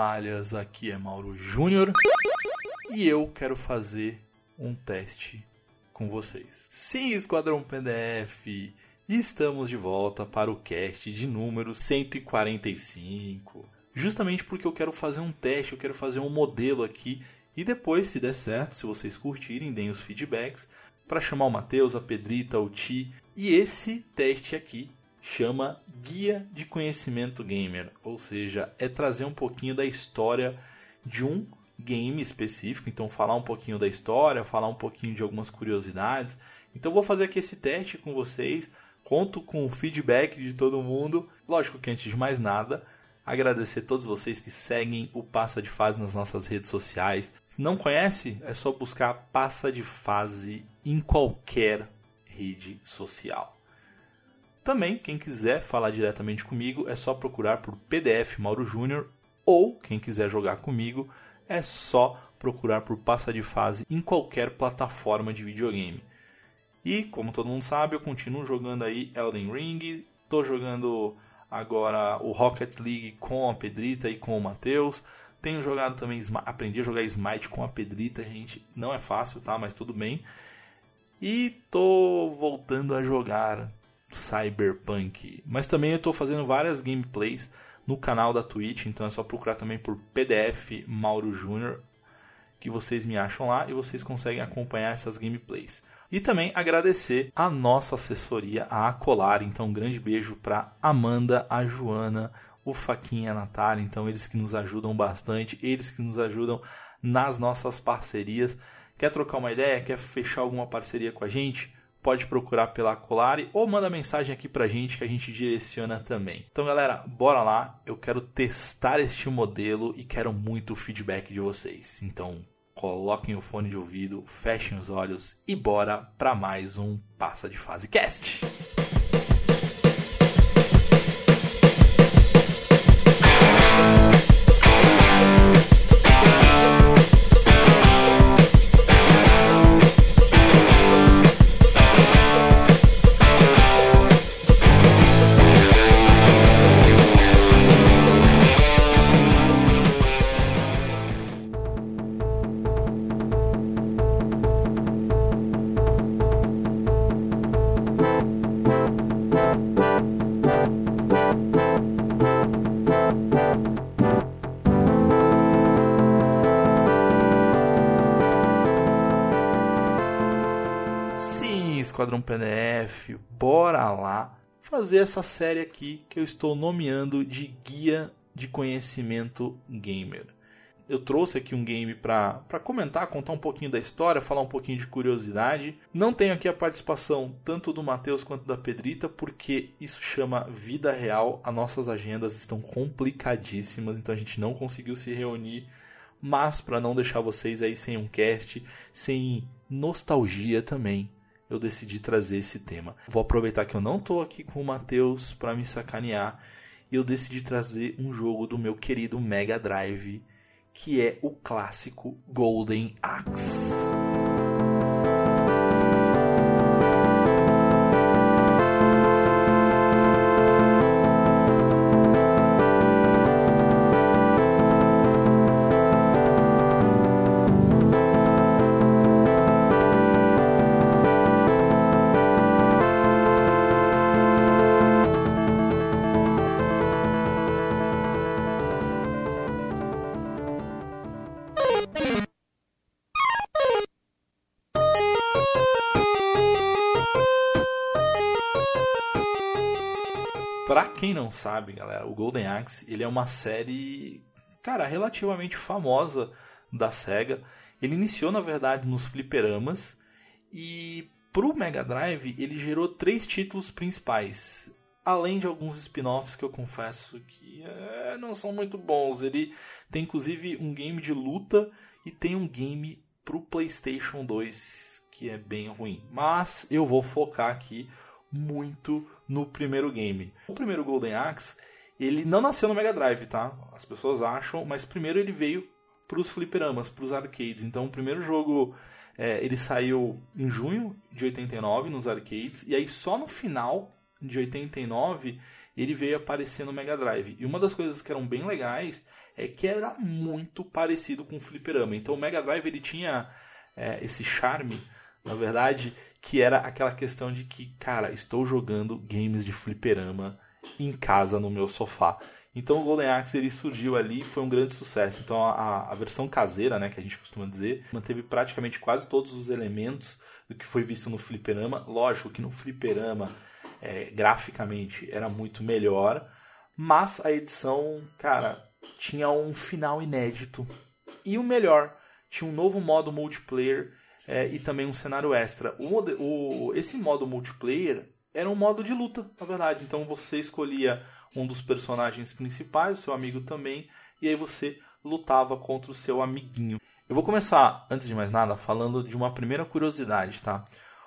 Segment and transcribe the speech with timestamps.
[0.00, 1.92] toalhas, aqui é Mauro Júnior
[2.90, 4.18] e eu quero fazer
[4.58, 5.46] um teste
[5.92, 6.66] com vocês.
[6.70, 8.72] Sim, Esquadrão PDF,
[9.06, 13.68] estamos de volta para o cast de número 145.
[13.92, 17.22] Justamente porque eu quero fazer um teste, eu quero fazer um modelo aqui
[17.54, 20.66] e depois, se der certo, se vocês curtirem, deem os feedbacks
[21.06, 23.12] para chamar o Matheus, a Pedrita, o Ti.
[23.36, 24.88] E esse teste aqui
[25.20, 30.58] chama Guia de Conhecimento Gamer, ou seja, é trazer um pouquinho da história
[31.04, 31.46] de um
[31.78, 36.36] game específico, então falar um pouquinho da história, falar um pouquinho de algumas curiosidades.
[36.74, 38.70] Então vou fazer aqui esse teste com vocês,
[39.02, 41.28] conto com o feedback de todo mundo.
[41.48, 42.84] Lógico que antes de mais nada,
[43.24, 47.32] agradecer a todos vocês que seguem o Passa de Fase nas nossas redes sociais.
[47.46, 51.88] Se não conhece, é só buscar Passa de Fase em qualquer
[52.24, 53.59] rede social.
[54.62, 59.10] Também, quem quiser falar diretamente comigo, é só procurar por PDF Mauro Júnior
[59.44, 61.08] ou quem quiser jogar comigo,
[61.48, 66.02] é só procurar por Passa de Fase em qualquer plataforma de videogame.
[66.84, 71.16] E, como todo mundo sabe, eu continuo jogando aí Elden Ring, estou jogando
[71.50, 75.02] agora o Rocket League com a Pedrita e com o Matheus.
[75.42, 78.66] Tenho jogado também, aprendi a jogar Smite com a Pedrita, gente.
[78.76, 79.58] Não é fácil, tá?
[79.58, 80.22] Mas tudo bem.
[81.20, 83.70] E tô voltando a jogar
[84.10, 85.42] Cyberpunk.
[85.46, 87.50] Mas também eu tô fazendo várias gameplays
[87.86, 91.82] no canal da Twitch, então é só procurar também por PDF Mauro Júnior
[92.60, 95.82] que vocês me acham lá e vocês conseguem acompanhar essas gameplays.
[96.12, 99.42] E também agradecer a nossa assessoria, a Acolar.
[99.42, 102.32] Então, um grande beijo para Amanda, a Joana,
[102.64, 103.82] o Faquinha, a Natália.
[103.82, 106.60] Então, eles que nos ajudam bastante, eles que nos ajudam
[107.02, 108.58] nas nossas parcerias.
[108.98, 109.80] Quer trocar uma ideia?
[109.80, 111.72] Quer fechar alguma parceria com a gente?
[112.02, 116.46] Pode procurar pela Colari ou manda mensagem aqui pra gente que a gente direciona também.
[116.50, 117.80] Então, galera, bora lá.
[117.84, 122.00] Eu quero testar este modelo e quero muito o feedback de vocês.
[122.02, 122.42] Então,
[122.74, 127.58] coloquem o fone de ouvido, fechem os olhos e bora para mais um Passa de
[127.58, 128.40] Fase Cast.
[172.00, 178.48] Esquadrão PDF, bora lá fazer essa série aqui que eu estou nomeando de Guia de
[178.48, 180.28] Conhecimento Gamer.
[180.88, 184.78] Eu trouxe aqui um game para comentar, contar um pouquinho da história, falar um pouquinho
[184.78, 185.78] de curiosidade.
[185.92, 190.90] Não tenho aqui a participação tanto do Matheus quanto da Pedrita, porque isso chama vida
[190.92, 191.38] real.
[191.44, 195.68] As nossas agendas estão complicadíssimas, então a gente não conseguiu se reunir.
[196.18, 201.10] Mas para não deixar vocês aí sem um cast, sem nostalgia também,
[201.50, 202.96] eu decidi trazer esse tema.
[203.08, 206.40] Vou aproveitar que eu não estou aqui com o Matheus para me sacanear
[206.90, 210.22] e eu decidi trazer um jogo do meu querido Mega Drive,
[210.72, 213.70] que é o clássico Golden Axe.
[250.80, 254.24] Pra quem não sabe, galera, o Golden Axe ele é uma série,
[254.62, 256.32] cara, relativamente famosa
[256.72, 257.42] da Sega.
[257.82, 260.00] Ele iniciou, na verdade, nos fliperamas
[260.50, 264.70] e pro Mega Drive ele gerou três títulos principais,
[265.04, 269.20] além de alguns spin-offs que eu confesso que é, não são muito bons.
[269.20, 269.54] Ele
[269.90, 271.70] tem inclusive um game de luta
[272.06, 276.02] e tem um game pro PlayStation 2 que é bem ruim.
[276.10, 277.86] Mas eu vou focar aqui
[278.32, 280.32] muito no primeiro game.
[280.48, 281.56] O primeiro Golden Axe,
[281.98, 283.56] ele não nasceu no Mega Drive, tá?
[283.72, 285.68] As pessoas acham, mas primeiro ele veio
[286.06, 287.64] para os fliperamas, para os arcades.
[287.64, 288.74] Então o primeiro jogo
[289.16, 294.38] é, ele saiu em junho de 89 nos arcades e aí só no final de
[294.38, 295.40] 89
[295.76, 297.36] ele veio aparecer no Mega Drive.
[297.38, 299.04] E uma das coisas que eram bem legais
[299.36, 301.94] é que era muito parecido com o fliperama.
[301.94, 303.30] Então o Mega Drive ele tinha
[303.76, 304.78] é, esse charme,
[305.24, 310.38] na verdade, que era aquela questão de que, cara, estou jogando games de fliperama
[310.78, 312.18] em casa no meu sofá.
[312.54, 315.22] Então o Golden Axe ele surgiu ali e foi um grande sucesso.
[315.22, 319.32] Então a, a, versão caseira, né, que a gente costuma dizer, manteve praticamente quase todos
[319.32, 321.84] os elementos do que foi visto no fliperama.
[321.86, 323.30] Lógico que no fliperama,
[323.80, 326.28] é, graficamente, era muito melhor,
[326.76, 328.68] mas a edição, cara,
[328.98, 330.66] tinha um final inédito.
[331.24, 331.96] E o melhor,
[332.28, 333.92] tinha um novo modo multiplayer
[334.30, 335.74] é, e também um cenário extra.
[335.76, 339.84] O, o, esse modo multiplayer era um modo de luta, na verdade.
[339.84, 341.04] Então você escolhia
[341.34, 343.88] um dos personagens principais, o seu amigo também,
[344.22, 346.80] e aí você lutava contra o seu amiguinho.
[347.08, 350.64] Eu vou começar, antes de mais nada, falando de uma primeira curiosidade, tá?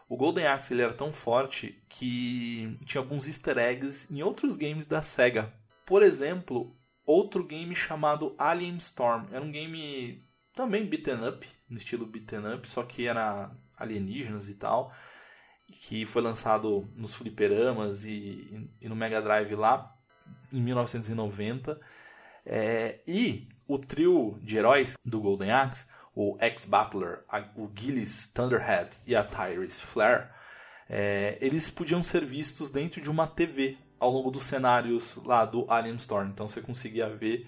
[0.10, 4.86] O Golden Axe ele era tão forte que tinha alguns easter eggs em outros games
[4.86, 5.52] da SEGA.
[5.86, 9.28] Por exemplo, outro game chamado Alien Storm.
[9.31, 10.22] Era um game
[10.56, 14.94] também beaten up, no estilo beaten up, só que era alienígenas e tal,
[15.68, 19.96] que foi lançado nos fliperamas e, e no Mega Drive lá
[20.52, 21.80] em 1990.
[22.46, 27.24] É, e o trio de heróis do Golden Axe, o X-Battler,
[27.56, 30.28] o Gillis Thunderhead e a Tyrese Flare,
[30.90, 35.66] é, eles podiam ser vistos dentro de uma TV ao longo dos cenários lá do
[35.72, 36.30] Alien Storm.
[36.30, 37.48] Então você conseguia ver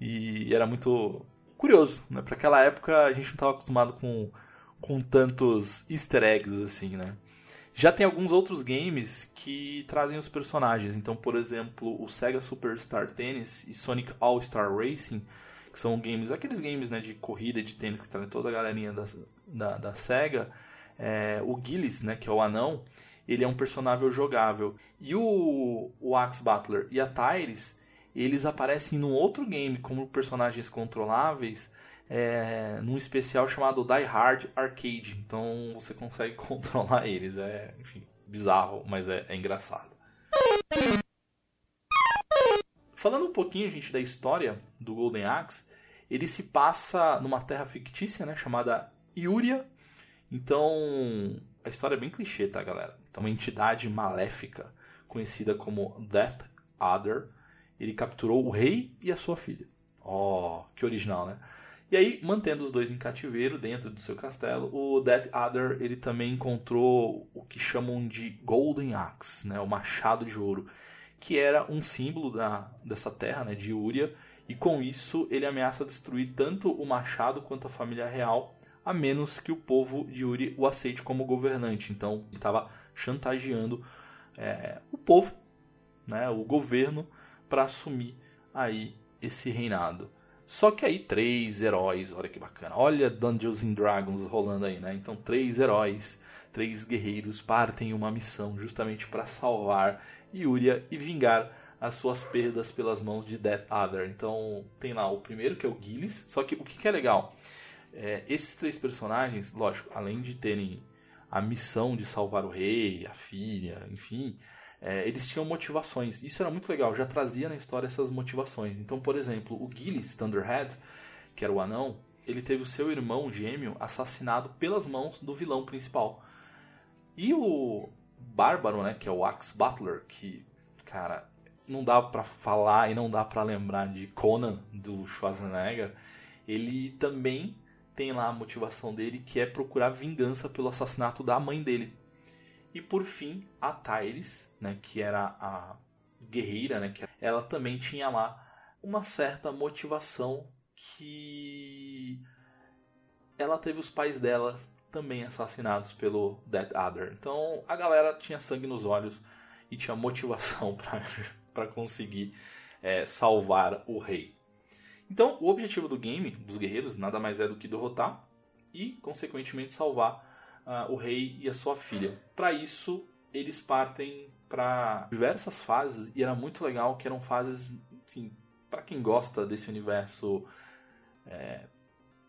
[0.00, 1.26] e era muito
[1.58, 2.22] curioso, né?
[2.22, 4.30] Para aquela época a gente não estava acostumado com,
[4.80, 7.14] com tantos easter eggs assim, né?
[7.74, 10.96] Já tem alguns outros games que trazem os personagens.
[10.96, 15.24] Então, por exemplo, o Sega Superstar Tennis e Sonic All Star Racing,
[15.72, 18.92] que são games, aqueles games né, de corrida de tênis que trazem toda a galerinha
[18.92, 19.04] da,
[19.46, 20.50] da, da Sega.
[20.98, 22.82] É, o Gillis, né, que é o anão,
[23.28, 24.74] ele é um personagem jogável.
[25.00, 27.74] E o, o Axe Butler e a Tyrese,
[28.24, 31.70] eles aparecem num outro game como personagens controláveis,
[32.10, 35.22] é, num especial chamado Die Hard Arcade.
[35.24, 37.36] Então você consegue controlar eles.
[37.36, 39.96] É, enfim, bizarro, mas é, é engraçado.
[42.94, 45.64] Falando um pouquinho, gente, da história do Golden Axe,
[46.10, 49.64] ele se passa numa terra fictícia, né, chamada Iuria.
[50.30, 52.98] Então, a história é bem clichê, tá, galera?
[53.08, 54.74] Então, uma entidade maléfica,
[55.06, 56.44] conhecida como Death
[56.80, 57.28] Adder,
[57.78, 59.66] ele capturou o rei e a sua filha.
[60.04, 61.38] Oh, que original, né?
[61.90, 65.96] E aí, mantendo os dois em cativeiro dentro do seu castelo, o Death Adder ele
[65.96, 70.66] também encontrou o que chamam de Golden Axe, né, o machado de ouro,
[71.18, 74.14] que era um símbolo da, dessa terra, né, de Uria,
[74.46, 78.54] e com isso ele ameaça destruir tanto o machado quanto a família real,
[78.84, 81.90] a menos que o povo de Uri o aceite como governante.
[81.90, 83.82] Então, ele estava chantageando
[84.36, 85.32] é, o povo,
[86.06, 87.06] né, o governo,
[87.48, 88.14] para assumir
[88.52, 90.10] aí esse reinado.
[90.46, 92.74] Só que aí três heróis, olha que bacana.
[92.76, 94.94] Olha Dungeons and Dragons rolando aí, né?
[94.94, 96.18] Então três heróis,
[96.52, 100.02] três guerreiros partem uma missão justamente para salvar
[100.34, 104.08] Yuria e vingar as suas perdas pelas mãos de Death Adder.
[104.08, 106.24] Então tem lá o primeiro que é o Gillis.
[106.28, 107.36] Só que o que é legal?
[107.92, 110.82] É, esses três personagens, lógico, além de terem
[111.30, 114.38] a missão de salvar o rei, a filha, enfim,
[114.80, 116.22] é, eles tinham motivações.
[116.22, 118.78] Isso era muito legal, já trazia na história essas motivações.
[118.78, 120.76] Então, por exemplo, o Gillis Thunderhead,
[121.34, 125.64] que era o anão, ele teve o seu irmão gêmeo assassinado pelas mãos do vilão
[125.64, 126.22] principal.
[127.16, 130.44] E o Bárbaro, né, que é o Axe Butler, que,
[130.84, 131.28] cara,
[131.66, 135.94] não dá para falar e não dá para lembrar de Conan do Schwarzenegger,
[136.46, 137.56] ele também
[137.94, 141.92] tem lá a motivação dele que é procurar vingança pelo assassinato da mãe dele.
[142.78, 145.76] E por fim, a Tyres, né, que era a
[146.30, 148.40] guerreira, né, que ela também tinha lá
[148.80, 152.22] uma certa motivação que
[153.36, 154.56] ela teve os pais dela
[154.92, 157.16] também assassinados pelo Dead Adder.
[157.18, 159.20] Então a galera tinha sangue nos olhos
[159.68, 160.76] e tinha motivação
[161.52, 162.32] para conseguir
[162.80, 164.38] é, salvar o rei.
[165.10, 168.24] Então o objetivo do game, dos guerreiros, nada mais é do que derrotar
[168.72, 170.27] e, consequentemente, salvar
[170.68, 172.18] uh, o rei e a sua filha.
[172.36, 177.72] Para isso, eles partem para diversas fases e era muito legal que eram fases,
[178.06, 178.30] enfim,
[178.70, 180.44] para quem gosta desse universo
[181.26, 181.62] é,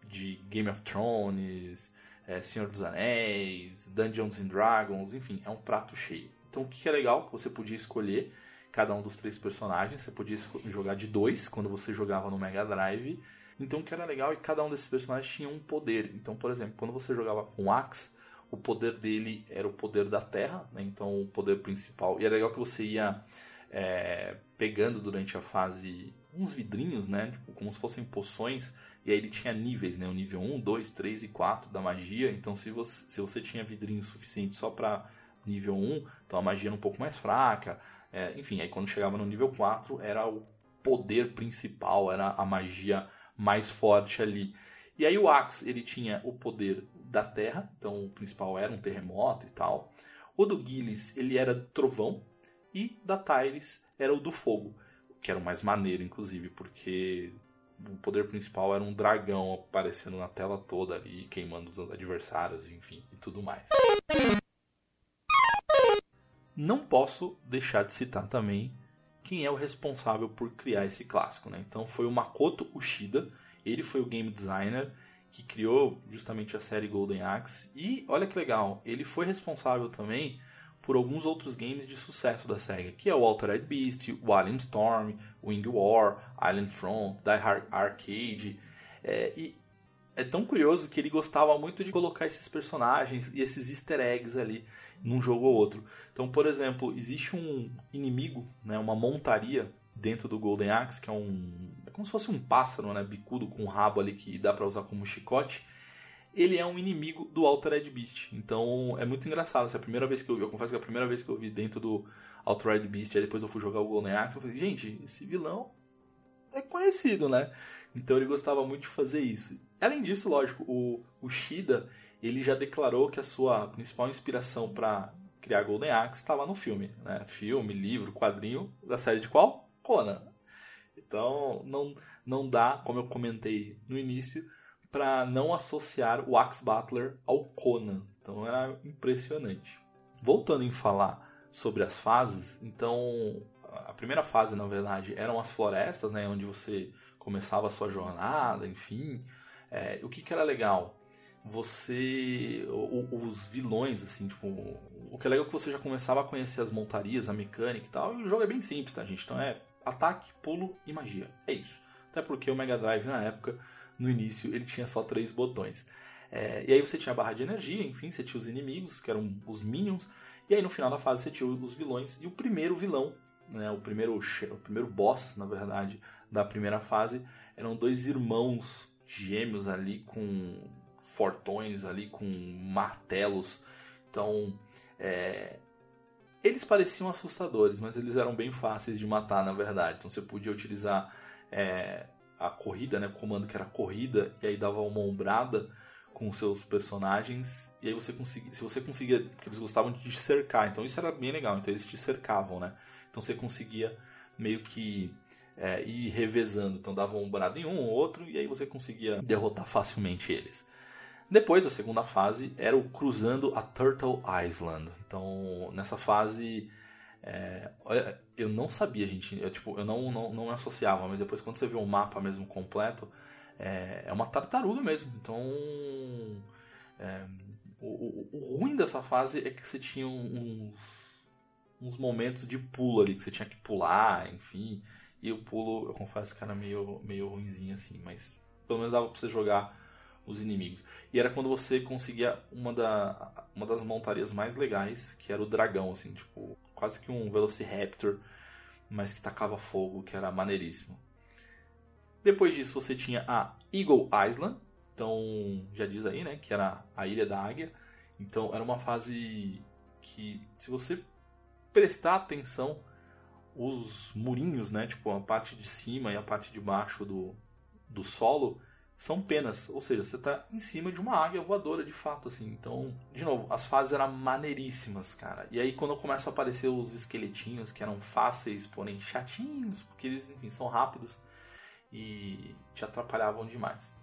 [0.07, 1.91] de Game of Thrones,
[2.27, 6.29] é, Senhor dos Anéis, Dungeons and Dragons, enfim, é um prato cheio.
[6.49, 8.33] Então o que é legal que você podia escolher
[8.71, 12.65] cada um dos três personagens, você podia jogar de dois quando você jogava no Mega
[12.65, 13.19] Drive.
[13.59, 16.11] Então o que era legal é que cada um desses personagens tinha um poder.
[16.15, 18.09] Então, por exemplo, quando você jogava com Axe,
[18.51, 20.81] o poder dele era o poder da terra, né?
[20.81, 22.19] então o poder principal.
[22.19, 23.23] E é legal que você ia
[23.71, 27.31] é, pegando durante a fase uns vidrinhos, né?
[27.31, 28.73] Tipo, como se fossem poções.
[29.05, 30.07] E aí ele tinha níveis, né?
[30.07, 32.31] O nível 1, 2, 3 e 4 da magia.
[32.31, 35.09] Então se você, se você tinha vidrinho suficiente só para
[35.45, 37.79] nível 1, então a magia era um pouco mais fraca.
[38.11, 40.43] É, enfim, aí quando chegava no nível 4 era o
[40.81, 44.55] poder principal, era a magia mais forte ali.
[44.97, 48.77] E aí o Axe, ele tinha o poder da terra, então o principal era um
[48.77, 49.91] terremoto e tal.
[50.37, 52.23] O do Gillis, ele era trovão.
[52.73, 54.75] E da Tyres era o do fogo,
[55.21, 57.33] que era o mais maneiro, inclusive, porque
[57.79, 63.03] o poder principal era um dragão aparecendo na tela toda ali, queimando os adversários, enfim,
[63.11, 63.63] e tudo mais.
[66.55, 68.77] Não posso deixar de citar também
[69.23, 71.63] quem é o responsável por criar esse clássico, né?
[71.67, 73.31] Então foi o Makoto Ushida,
[73.65, 74.93] ele foi o game designer
[75.31, 80.39] que criou justamente a série Golden Axe e olha que legal, ele foi responsável também
[80.81, 84.57] por alguns outros games de sucesso da SEGA, que é o Altered Beast, o Alien
[84.57, 88.59] Storm, Wing War, Island Front, Die Hard Arcade.
[89.03, 89.55] É, e
[90.15, 94.37] é tão curioso que ele gostava muito de colocar esses personagens e esses easter eggs
[94.37, 94.65] ali
[95.03, 95.83] num jogo ou outro.
[96.11, 101.13] Então, por exemplo, existe um inimigo, né, uma montaria dentro do Golden Axe, que é
[101.13, 101.71] um.
[101.99, 103.03] Como se fosse um pássaro, né?
[103.03, 105.67] Bicudo com um rabo ali que dá para usar como chicote
[106.33, 108.31] ele é um inimigo do Altered Beast.
[108.31, 109.65] Então é muito engraçado.
[109.65, 111.27] Essa é a primeira vez que eu eu confesso que é a primeira vez que
[111.27, 112.05] eu vi dentro do
[112.45, 115.71] Altered Beast, aí depois eu fui jogar o Golden Axe, eu falei, gente, esse vilão
[116.53, 117.51] é conhecido, né?
[117.93, 119.59] Então ele gostava muito de fazer isso.
[119.81, 121.89] Além disso, lógico, o, o Shida,
[122.23, 126.91] ele já declarou que a sua principal inspiração para criar Golden Axe estava no filme,
[127.03, 127.25] né?
[127.27, 129.69] Filme, livro, quadrinho da série de qual?
[129.83, 130.28] Conan.
[131.09, 134.45] Então não não dá, como eu comentei no início,
[134.91, 138.03] para não associar o Axe Butler ao Conan.
[138.21, 139.79] Então era impressionante.
[140.21, 143.41] Voltando em falar sobre as fases, então
[143.87, 148.67] a primeira fase, na verdade, eram as florestas, né, onde você começava a sua jornada,
[148.67, 149.25] enfim.
[149.71, 150.95] É, o que, que era legal?
[151.43, 152.67] Você.
[153.11, 154.47] Os vilões, assim, tipo.
[155.11, 157.87] O que é legal é que você já começava a conhecer as montarias, a mecânica
[157.87, 158.19] e tal.
[158.19, 159.23] E o jogo é bem simples, tá, gente?
[159.23, 161.29] Então é ataque, pulo e magia.
[161.45, 161.79] É isso.
[162.11, 163.59] Até porque o Mega Drive na época
[163.97, 165.85] no início ele tinha só três botões.
[166.31, 169.09] É, e aí você tinha a barra de energia, enfim, você tinha os inimigos, que
[169.09, 170.07] eram os minions,
[170.49, 173.15] e aí no final da fase você tinha os vilões, e o primeiro vilão,
[173.49, 175.99] né, o, primeiro, o primeiro boss, na verdade,
[176.31, 177.21] da primeira fase,
[177.57, 180.61] eram dois irmãos gêmeos ali com
[181.01, 183.59] fortões ali, com martelos.
[184.09, 184.57] Então,
[184.99, 185.57] é,
[186.43, 189.97] eles pareciam assustadores, mas eles eram bem fáceis de matar, na verdade.
[189.99, 191.13] Então você podia utilizar
[191.51, 192.05] é,
[192.39, 193.07] a corrida, né?
[193.07, 195.69] O comando que era corrida, e aí dava uma ombrada
[196.13, 200.01] com os seus personagens, e aí você conseguia, se você conseguia, porque eles gostavam de
[200.01, 202.73] te cercar, então isso era bem legal, então eles te cercavam, né?
[203.09, 203.97] Então você conseguia
[204.37, 205.15] meio que
[205.55, 209.21] é, ir revezando, então dava uma ombrada em um ou outro, e aí você conseguia
[209.21, 210.65] derrotar facilmente eles.
[211.29, 214.89] Depois, a segunda fase era o cruzando a Turtle Island.
[215.05, 216.69] Então, nessa fase
[217.21, 217.71] é,
[218.37, 219.39] eu não sabia, gente.
[219.39, 222.19] Eu, tipo, eu não, não, não me associava, mas depois quando você vê o mapa
[222.21, 223.07] mesmo completo,
[223.57, 225.11] é, é uma tartaruga mesmo.
[225.21, 225.43] Então.
[226.97, 227.25] É,
[227.79, 231.23] o, o, o, ruim dessa fase é que você tinha uns,
[231.81, 234.81] uns momentos de pulo ali, que você tinha que pular, enfim.
[235.21, 239.07] E o pulo, eu confesso que era meio, meio ruimzinho assim, mas pelo menos dava
[239.09, 239.77] pra você jogar
[240.31, 240.83] os inimigos.
[241.11, 245.45] E era quando você conseguia uma, da, uma das montarias mais legais, que era o
[245.45, 248.19] dragão, assim, tipo, quase que um Velociraptor,
[248.89, 250.99] mas que tacava fogo, que era maneiríssimo.
[252.23, 254.57] Depois disso você tinha a Eagle Island,
[254.93, 257.71] então já diz aí, né, que era a Ilha da Águia.
[258.19, 259.61] Então era uma fase
[260.01, 261.01] que, se você
[261.71, 262.79] prestar atenção,
[263.55, 267.35] os murinhos, né, tipo a parte de cima e a parte de baixo do,
[267.87, 268.61] do solo,
[268.99, 272.47] são penas, ou seja, você está em cima de uma águia voadora de fato, assim.
[272.47, 275.47] Então, de novo, as fases eram maneiríssimas, cara.
[275.49, 280.29] E aí quando começam a aparecer os esqueletinhos que eram fáceis, porém chatinhos, porque eles,
[280.29, 281.17] enfim, são rápidos
[281.93, 283.95] e te atrapalhavam demais.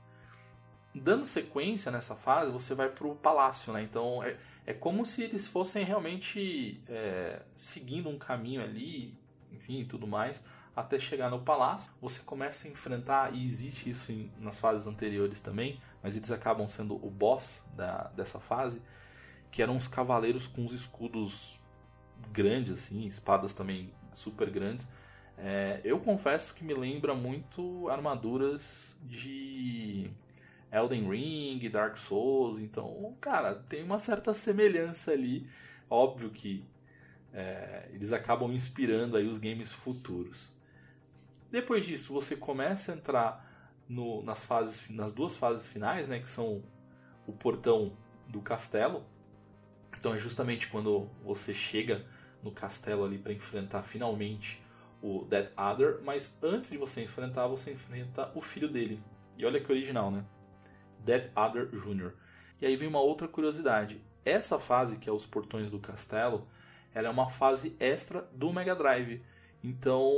[0.95, 3.83] Dando sequência nessa fase, você vai para o palácio, né?
[3.83, 9.15] Então é, é como se eles fossem realmente é, seguindo um caminho ali,
[9.53, 10.43] enfim, tudo mais
[10.77, 11.91] até chegar no palácio.
[12.03, 16.69] Você começa a enfrentar, e existe isso em, nas fases anteriores também, mas eles acabam
[16.69, 18.83] sendo o boss da, dessa fase,
[19.51, 21.59] que eram os cavaleiros com os escudos
[22.31, 24.87] grandes, assim, espadas também super grandes.
[25.39, 30.11] É, eu confesso que me lembra muito armaduras de
[30.71, 35.49] Elden Ring, Dark Souls, então, cara, tem uma certa semelhança ali.
[35.89, 36.65] Óbvio que
[37.33, 40.56] é, eles acabam inspirando aí os games futuros.
[41.57, 43.43] Depois disso, você começa a entrar
[43.89, 46.63] no, nas fases, nas duas fases finais, né, que são
[47.27, 47.97] o portão
[48.29, 49.07] do castelo.
[49.99, 52.05] Então é justamente quando você chega
[52.43, 54.63] no castelo ali para enfrentar finalmente
[55.01, 59.03] o Dead Adder, mas antes de você enfrentar, você enfrenta o filho dele.
[59.39, 60.27] E olha que original, né?
[60.99, 62.13] Dead Adder Jr.
[62.61, 64.05] E aí vem uma outra curiosidade.
[64.27, 66.47] Essa fase, que é os portões do castelo,
[66.95, 69.23] ela é uma fase extra do Mega Drive.
[69.65, 70.13] Então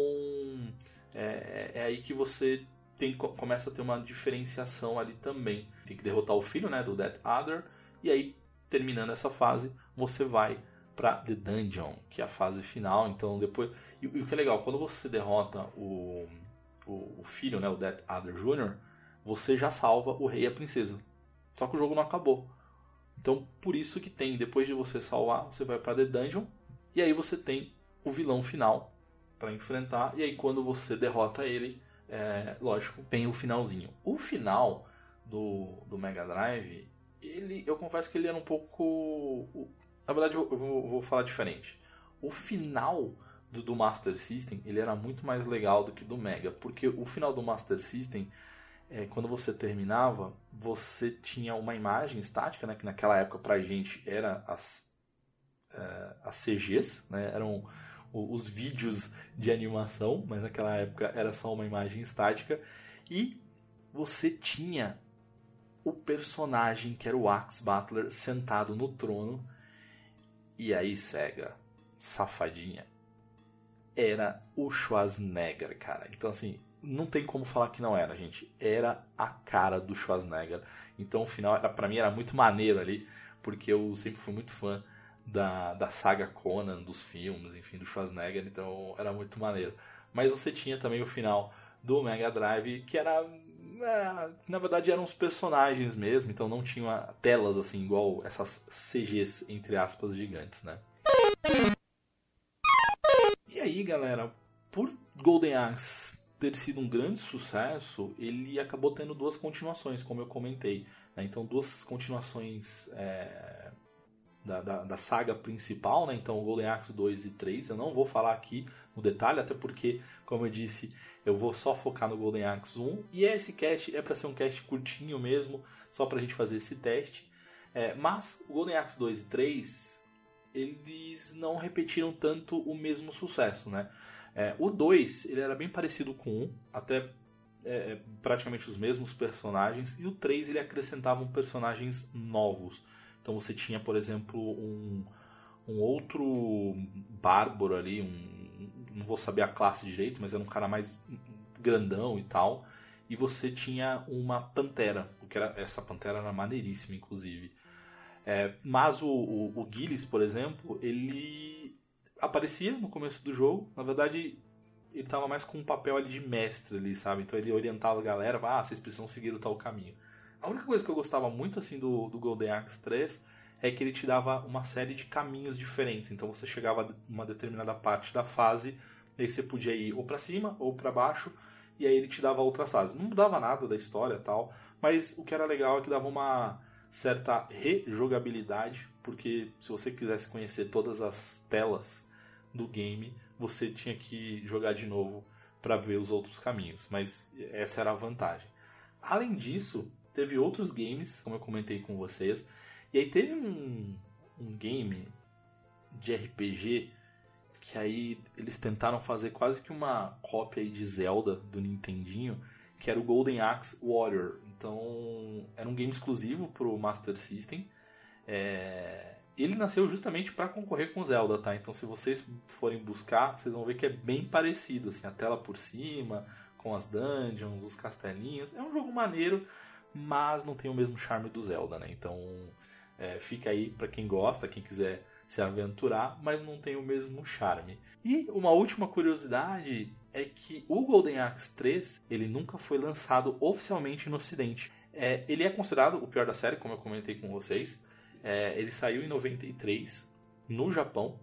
[1.89, 2.67] aí que você
[2.97, 5.69] tem, começa a ter uma diferenciação ali também.
[5.87, 7.65] Tem que derrotar o filho né, do Death Adder.
[8.03, 8.37] E aí,
[8.69, 10.59] terminando essa fase, você vai
[10.95, 13.09] para The Dungeon, que é a fase final.
[13.09, 13.71] Então depois.
[14.03, 16.27] E, e, o que é legal, quando você derrota o,
[16.87, 18.77] o, o filho, né, o Death Adder Jr.,
[19.25, 20.99] você já salva o rei e a princesa.
[21.53, 22.51] Só que o jogo não acabou.
[23.21, 26.45] Então por isso que tem, depois de você salvar, você vai para The Dungeon
[26.95, 27.73] e aí você tem
[28.05, 28.98] o vilão final
[29.39, 30.13] para enfrentar.
[30.17, 33.91] E aí quando você derrota ele, é, lógico, tem o finalzinho.
[34.05, 34.89] O final
[35.25, 36.89] do, do Mega Drive,
[37.21, 39.69] ele, eu confesso que ele era um pouco.
[40.07, 41.81] Na verdade, eu vou, vou falar diferente.
[42.21, 43.15] O final
[43.51, 47.05] do, do, Master System ele era muito mais legal do que do Mega, porque o
[47.05, 48.31] final do Master System,
[48.91, 54.03] é, quando você terminava, você tinha uma imagem estática, né, que naquela época pra gente
[54.07, 54.89] era as
[55.75, 57.31] uh, as CGs, né?
[57.35, 57.65] eram
[58.13, 62.61] os vídeos de animação, mas naquela época era só uma imagem estática.
[63.11, 63.41] E
[63.93, 64.99] você tinha
[65.85, 69.45] o personagem que era o Axe Butler sentado no trono.
[70.59, 71.55] E aí, Sega,
[71.99, 72.87] safadinha,
[73.97, 76.09] era o Schwarzenegger, cara.
[76.13, 78.51] Então, assim, não tem como falar que não era, gente.
[78.59, 80.63] Era a cara do Schwarzenegger.
[80.99, 83.09] Então, o final, era, pra mim, era muito maneiro ali,
[83.43, 84.83] porque eu sempre fui muito fã
[85.33, 89.75] da, da saga Conan, dos filmes, enfim, do Schwarzenegger, então era muito maneiro.
[90.13, 93.25] Mas você tinha também o final do Mega Drive, que era.
[93.81, 99.45] É, na verdade eram os personagens mesmo, então não tinha telas assim, igual essas CGs,
[99.49, 100.79] entre aspas, gigantes, né?
[103.47, 104.33] E aí, galera,
[104.71, 110.27] por Golden Axe ter sido um grande sucesso, ele acabou tendo duas continuações, como eu
[110.27, 110.87] comentei.
[111.17, 111.25] Né?
[111.25, 113.71] Então, duas continuações é,
[114.49, 116.15] da, da, da, saga principal, né?
[116.15, 117.69] Então, Golden Axe 2 e 3.
[117.69, 118.65] Eu não vou falar aqui
[118.97, 120.93] no detalhe, até porque, como eu disse,
[121.25, 123.05] eu vou só focar no Golden Axe 1.
[123.13, 126.57] E esse cast é para ser um cast curtinho mesmo, só para a gente fazer
[126.57, 127.31] esse teste.
[127.75, 130.09] É, mas o Golden Axe 2 e 3,
[130.55, 133.91] eles não repetiram tanto o mesmo sucesso, né?
[134.35, 137.11] É, o 2, ele era bem parecido com o 1, até
[137.65, 139.99] é, praticamente os mesmos personagens.
[139.99, 142.83] E o 3, ele acrescentava personagens novos.
[143.29, 145.05] Então você tinha, por exemplo, um,
[145.69, 146.75] um outro
[147.21, 151.05] bárbaro ali, um, não vou saber a classe direito, mas era um cara mais
[151.61, 152.67] grandão e tal.
[153.07, 157.53] E você tinha uma pantera, porque era, essa pantera era maneiríssima, inclusive.
[158.25, 161.79] É, mas o, o, o Gillis, por exemplo, ele
[162.23, 163.71] aparecia no começo do jogo.
[163.77, 164.39] Na verdade,
[164.91, 167.25] ele estava mais com um papel ali de mestre ali, sabe?
[167.25, 169.95] Então ele orientava a galera, ah, vocês precisam seguir o tal caminho.
[170.41, 173.21] A única coisa que eu gostava muito assim do, do Golden Axe 3
[173.61, 176.11] é que ele te dava uma série de caminhos diferentes.
[176.11, 178.79] Então você chegava a uma determinada parte da fase,
[179.19, 181.33] aí você podia ir ou para cima ou para baixo,
[181.79, 182.95] e aí ele te dava outras fases.
[182.95, 186.61] Não mudava nada da história tal, mas o que era legal é que dava uma
[186.91, 192.07] certa rejogabilidade, porque se você quisesse conhecer todas as telas
[192.55, 195.25] do game, você tinha que jogar de novo
[195.61, 198.49] para ver os outros caminhos, mas essa era a vantagem.
[199.03, 202.45] Além disso, teve outros games, como eu comentei com vocês.
[202.93, 203.95] E aí teve um,
[204.41, 205.09] um game
[206.01, 206.93] de RPG
[207.61, 212.41] que aí eles tentaram fazer quase que uma cópia de Zelda do Nintendinho,
[212.79, 214.39] que era o Golden Axe Warrior.
[214.57, 217.69] Então era um game exclusivo para o Master System.
[218.27, 219.17] É...
[219.37, 221.55] Ele nasceu justamente para concorrer com Zelda, tá?
[221.55, 225.37] Então se vocês forem buscar, vocês vão ver que é bem parecido, assim, a tela
[225.37, 228.55] por cima, com as dungeons, os castelinhos.
[228.55, 229.47] É um jogo maneiro,
[229.95, 231.89] mas não tem o mesmo charme do Zelda, né?
[231.91, 232.19] Então
[232.99, 237.25] é, fica aí para quem gosta, quem quiser se aventurar, mas não tem o mesmo
[237.25, 237.79] charme.
[238.05, 244.09] E uma última curiosidade é que o Golden Axe 3 ele nunca foi lançado oficialmente
[244.09, 244.73] no Ocidente.
[244.93, 247.81] É, ele é considerado o pior da série, como eu comentei com vocês.
[248.25, 250.09] É, ele saiu em 93
[250.49, 251.21] no Japão.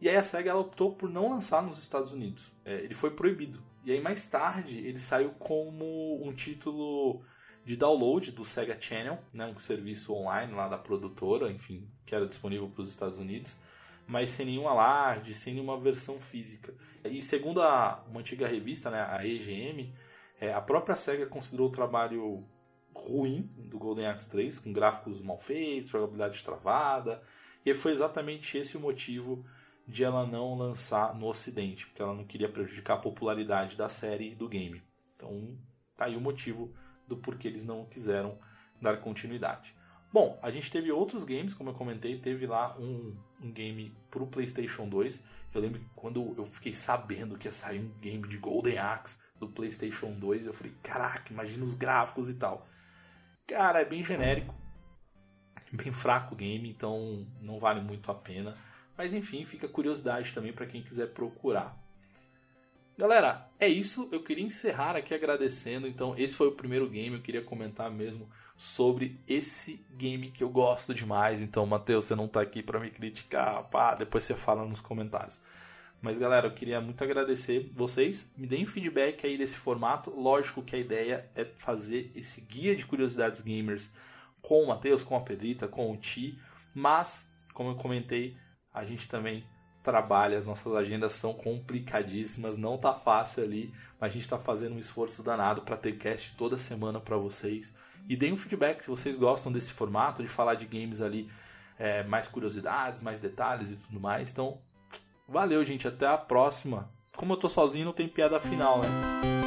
[0.00, 2.52] E aí a SEGA optou por não lançar nos Estados Unidos.
[2.64, 3.62] É, ele foi proibido.
[3.84, 7.22] E aí mais tarde ele saiu como um título
[7.64, 12.26] de download do Sega Channel, né, um serviço online lá da produtora, enfim, que era
[12.26, 13.56] disponível para os Estados Unidos.
[14.06, 16.74] mas sem nenhum alarde, sem nenhuma versão física.
[17.04, 19.94] E segundo a, uma antiga revista, né, a EGM,
[20.38, 22.46] é, a própria SEGA considerou o trabalho
[22.94, 27.22] ruim do Golden Axe 3, com gráficos mal feitos, jogabilidade travada,
[27.64, 29.42] e foi exatamente esse o motivo
[29.88, 34.32] de ela não lançar no ocidente, porque ela não queria prejudicar a popularidade da série
[34.32, 34.82] e do game.
[35.16, 35.56] Então,
[35.96, 36.74] tá aí o motivo
[37.06, 38.38] do porquê eles não quiseram
[38.80, 39.74] dar continuidade.
[40.12, 44.26] Bom, a gente teve outros games, como eu comentei, teve lá um, um game pro
[44.26, 45.20] PlayStation 2.
[45.52, 49.48] Eu lembro quando eu fiquei sabendo que ia sair um game de Golden Axe do
[49.48, 52.68] PlayStation 2, eu falei, caraca, imagina os gráficos e tal.
[53.46, 54.54] Cara, é bem genérico,
[55.72, 58.56] bem fraco o game, então não vale muito a pena.
[58.96, 61.76] Mas enfim, fica curiosidade também para quem quiser procurar.
[62.96, 64.08] Galera, é isso.
[64.12, 65.88] Eu queria encerrar aqui agradecendo.
[65.88, 67.16] Então, esse foi o primeiro game.
[67.16, 71.42] Eu queria comentar mesmo sobre esse game que eu gosto demais.
[71.42, 75.40] Então, Matheus, você não está aqui para me criticar, pá, depois você fala nos comentários.
[76.00, 78.30] Mas galera, eu queria muito agradecer vocês.
[78.36, 80.10] Me deem feedback aí desse formato.
[80.10, 83.90] Lógico que a ideia é fazer esse guia de curiosidades gamers
[84.42, 86.38] com o Matheus, com a Pedrita, com o Ti.
[86.74, 88.36] Mas, como eu comentei,
[88.72, 89.44] a gente também
[89.84, 94.74] trabalha, as nossas agendas são complicadíssimas, não tá fácil ali, mas a gente está fazendo
[94.74, 97.72] um esforço danado para ter cast toda semana para vocês.
[98.08, 101.30] E deem um feedback se vocês gostam desse formato, de falar de games ali,
[101.78, 104.32] é, mais curiosidades, mais detalhes e tudo mais.
[104.32, 104.58] Então,
[105.28, 105.86] valeu, gente.
[105.86, 106.90] Até a próxima.
[107.14, 109.43] Como eu tô sozinho, não tem piada final, né?